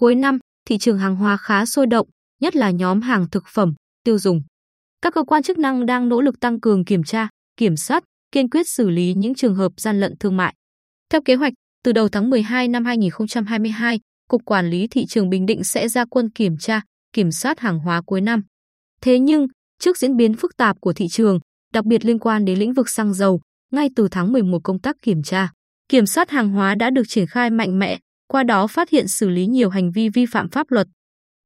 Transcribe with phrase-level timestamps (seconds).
[0.00, 2.08] Cuối năm, thị trường hàng hóa khá sôi động,
[2.40, 4.42] nhất là nhóm hàng thực phẩm, tiêu dùng.
[5.02, 8.50] Các cơ quan chức năng đang nỗ lực tăng cường kiểm tra, kiểm soát, kiên
[8.50, 10.54] quyết xử lý những trường hợp gian lận thương mại.
[11.10, 11.52] Theo kế hoạch,
[11.84, 16.04] từ đầu tháng 12 năm 2022, Cục Quản lý Thị trường Bình Định sẽ ra
[16.10, 16.80] quân kiểm tra,
[17.12, 18.42] kiểm soát hàng hóa cuối năm.
[19.00, 19.46] Thế nhưng,
[19.78, 21.38] trước diễn biến phức tạp của thị trường,
[21.72, 23.40] đặc biệt liên quan đến lĩnh vực xăng dầu,
[23.72, 25.52] ngay từ tháng 11 công tác kiểm tra,
[25.88, 27.98] kiểm soát hàng hóa đã được triển khai mạnh mẽ,
[28.30, 30.86] qua đó phát hiện xử lý nhiều hành vi vi phạm pháp luật.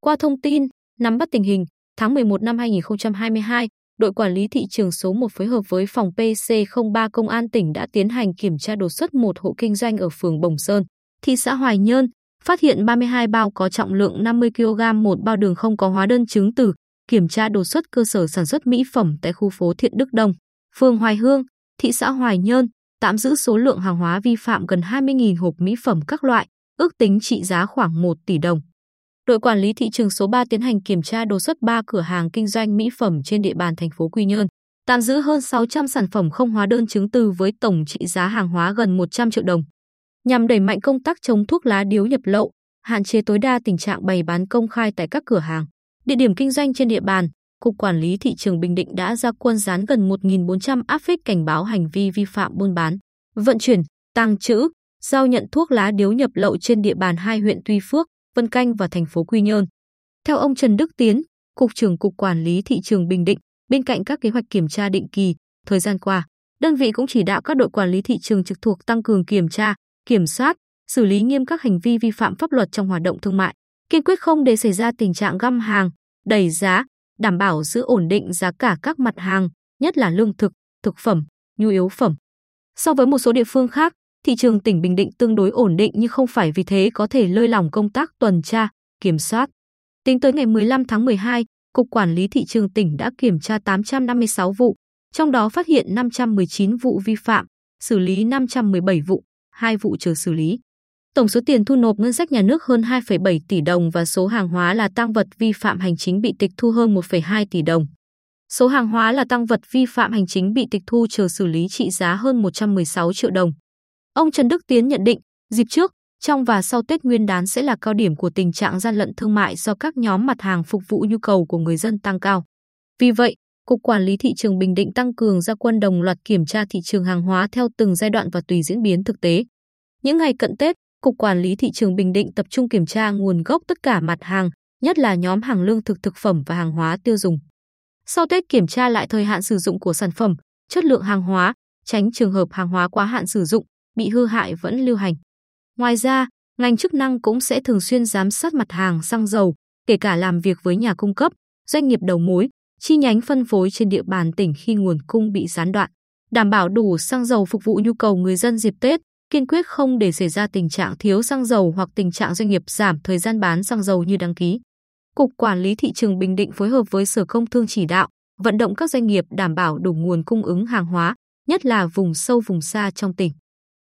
[0.00, 0.62] Qua thông tin,
[1.00, 1.64] nắm bắt tình hình,
[1.96, 6.10] tháng 11 năm 2022, đội quản lý thị trường số 1 phối hợp với phòng
[6.16, 9.96] PC03 Công an tỉnh đã tiến hành kiểm tra đột xuất một hộ kinh doanh
[9.96, 10.84] ở phường Bồng Sơn,
[11.22, 12.06] thị xã Hoài Nhơn,
[12.44, 16.06] phát hiện 32 bao có trọng lượng 50 kg một bao đường không có hóa
[16.06, 16.74] đơn chứng từ,
[17.08, 20.08] kiểm tra đột xuất cơ sở sản xuất mỹ phẩm tại khu phố Thiện Đức
[20.12, 20.32] Đông,
[20.76, 21.42] phường Hoài Hương,
[21.82, 22.66] thị xã Hoài Nhơn,
[23.00, 26.46] tạm giữ số lượng hàng hóa vi phạm gần 20.000 hộp mỹ phẩm các loại,
[26.76, 28.60] ước tính trị giá khoảng 1 tỷ đồng.
[29.26, 32.00] Đội quản lý thị trường số 3 tiến hành kiểm tra đột xuất 3 cửa
[32.00, 34.46] hàng kinh doanh mỹ phẩm trên địa bàn thành phố Quy Nhơn,
[34.86, 38.26] tạm giữ hơn 600 sản phẩm không hóa đơn chứng từ với tổng trị giá
[38.26, 39.62] hàng hóa gần 100 triệu đồng.
[40.24, 42.50] Nhằm đẩy mạnh công tác chống thuốc lá điếu nhập lậu,
[42.82, 45.66] hạn chế tối đa tình trạng bày bán công khai tại các cửa hàng,
[46.04, 47.28] địa điểm kinh doanh trên địa bàn,
[47.60, 51.20] Cục Quản lý Thị trường Bình Định đã ra quân dán gần 1.400 áp phích
[51.24, 52.98] cảnh báo hành vi vi phạm buôn bán,
[53.34, 53.82] vận chuyển,
[54.14, 54.68] tàng trữ,
[55.04, 58.48] giao nhận thuốc lá điếu nhập lậu trên địa bàn hai huyện Tuy Phước, Vân
[58.48, 59.66] Canh và thành phố Quy Nhơn.
[60.26, 61.22] Theo ông Trần Đức Tiến,
[61.54, 63.38] Cục trưởng Cục Quản lý Thị trường Bình Định,
[63.68, 65.34] bên cạnh các kế hoạch kiểm tra định kỳ,
[65.66, 66.26] thời gian qua,
[66.60, 69.24] đơn vị cũng chỉ đạo các đội quản lý thị trường trực thuộc tăng cường
[69.24, 69.74] kiểm tra,
[70.06, 70.56] kiểm soát,
[70.88, 73.54] xử lý nghiêm các hành vi vi phạm pháp luật trong hoạt động thương mại,
[73.90, 75.90] kiên quyết không để xảy ra tình trạng găm hàng,
[76.26, 76.84] đẩy giá,
[77.18, 79.48] đảm bảo giữ ổn định giá cả các mặt hàng,
[79.80, 80.52] nhất là lương thực,
[80.82, 81.24] thực phẩm,
[81.58, 82.14] nhu yếu phẩm.
[82.76, 83.92] So với một số địa phương khác,
[84.24, 87.06] thị trường tỉnh Bình Định tương đối ổn định nhưng không phải vì thế có
[87.06, 88.68] thể lơi lỏng công tác tuần tra,
[89.00, 89.50] kiểm soát.
[90.04, 93.58] Tính tới ngày 15 tháng 12, Cục Quản lý Thị trường tỉnh đã kiểm tra
[93.64, 94.76] 856 vụ,
[95.14, 97.46] trong đó phát hiện 519 vụ vi phạm,
[97.82, 100.58] xử lý 517 vụ, 2 vụ chờ xử lý.
[101.14, 104.26] Tổng số tiền thu nộp ngân sách nhà nước hơn 2,7 tỷ đồng và số
[104.26, 107.62] hàng hóa là tăng vật vi phạm hành chính bị tịch thu hơn 1,2 tỷ
[107.62, 107.86] đồng.
[108.52, 111.46] Số hàng hóa là tăng vật vi phạm hành chính bị tịch thu chờ xử
[111.46, 113.52] lý trị giá hơn 116 triệu đồng.
[114.14, 115.20] Ông Trần Đức Tiến nhận định,
[115.50, 118.80] dịp trước, trong và sau Tết Nguyên đán sẽ là cao điểm của tình trạng
[118.80, 121.76] gian lận thương mại do các nhóm mặt hàng phục vụ nhu cầu của người
[121.76, 122.44] dân tăng cao.
[123.00, 123.36] Vì vậy,
[123.66, 126.64] Cục Quản lý Thị trường Bình Định tăng cường ra quân đồng loạt kiểm tra
[126.70, 129.44] thị trường hàng hóa theo từng giai đoạn và tùy diễn biến thực tế.
[130.02, 133.10] Những ngày cận Tết, Cục Quản lý Thị trường Bình Định tập trung kiểm tra
[133.10, 134.50] nguồn gốc tất cả mặt hàng,
[134.82, 137.38] nhất là nhóm hàng lương thực thực phẩm và hàng hóa tiêu dùng.
[138.06, 140.34] Sau Tết kiểm tra lại thời hạn sử dụng của sản phẩm,
[140.68, 141.54] chất lượng hàng hóa,
[141.84, 143.64] tránh trường hợp hàng hóa quá hạn sử dụng,
[143.96, 145.14] bị hư hại vẫn lưu hành.
[145.78, 146.28] Ngoài ra,
[146.58, 149.54] ngành chức năng cũng sẽ thường xuyên giám sát mặt hàng xăng dầu,
[149.86, 151.32] kể cả làm việc với nhà cung cấp,
[151.66, 152.48] doanh nghiệp đầu mối,
[152.80, 155.90] chi nhánh phân phối trên địa bàn tỉnh khi nguồn cung bị gián đoạn,
[156.30, 159.00] đảm bảo đủ xăng dầu phục vụ nhu cầu người dân dịp Tết,
[159.30, 162.48] kiên quyết không để xảy ra tình trạng thiếu xăng dầu hoặc tình trạng doanh
[162.48, 164.60] nghiệp giảm thời gian bán xăng dầu như đăng ký.
[165.14, 168.08] Cục Quản lý Thị trường Bình Định phối hợp với Sở Công Thương chỉ đạo,
[168.38, 171.14] vận động các doanh nghiệp đảm bảo đủ nguồn cung ứng hàng hóa,
[171.48, 173.32] nhất là vùng sâu vùng xa trong tỉnh.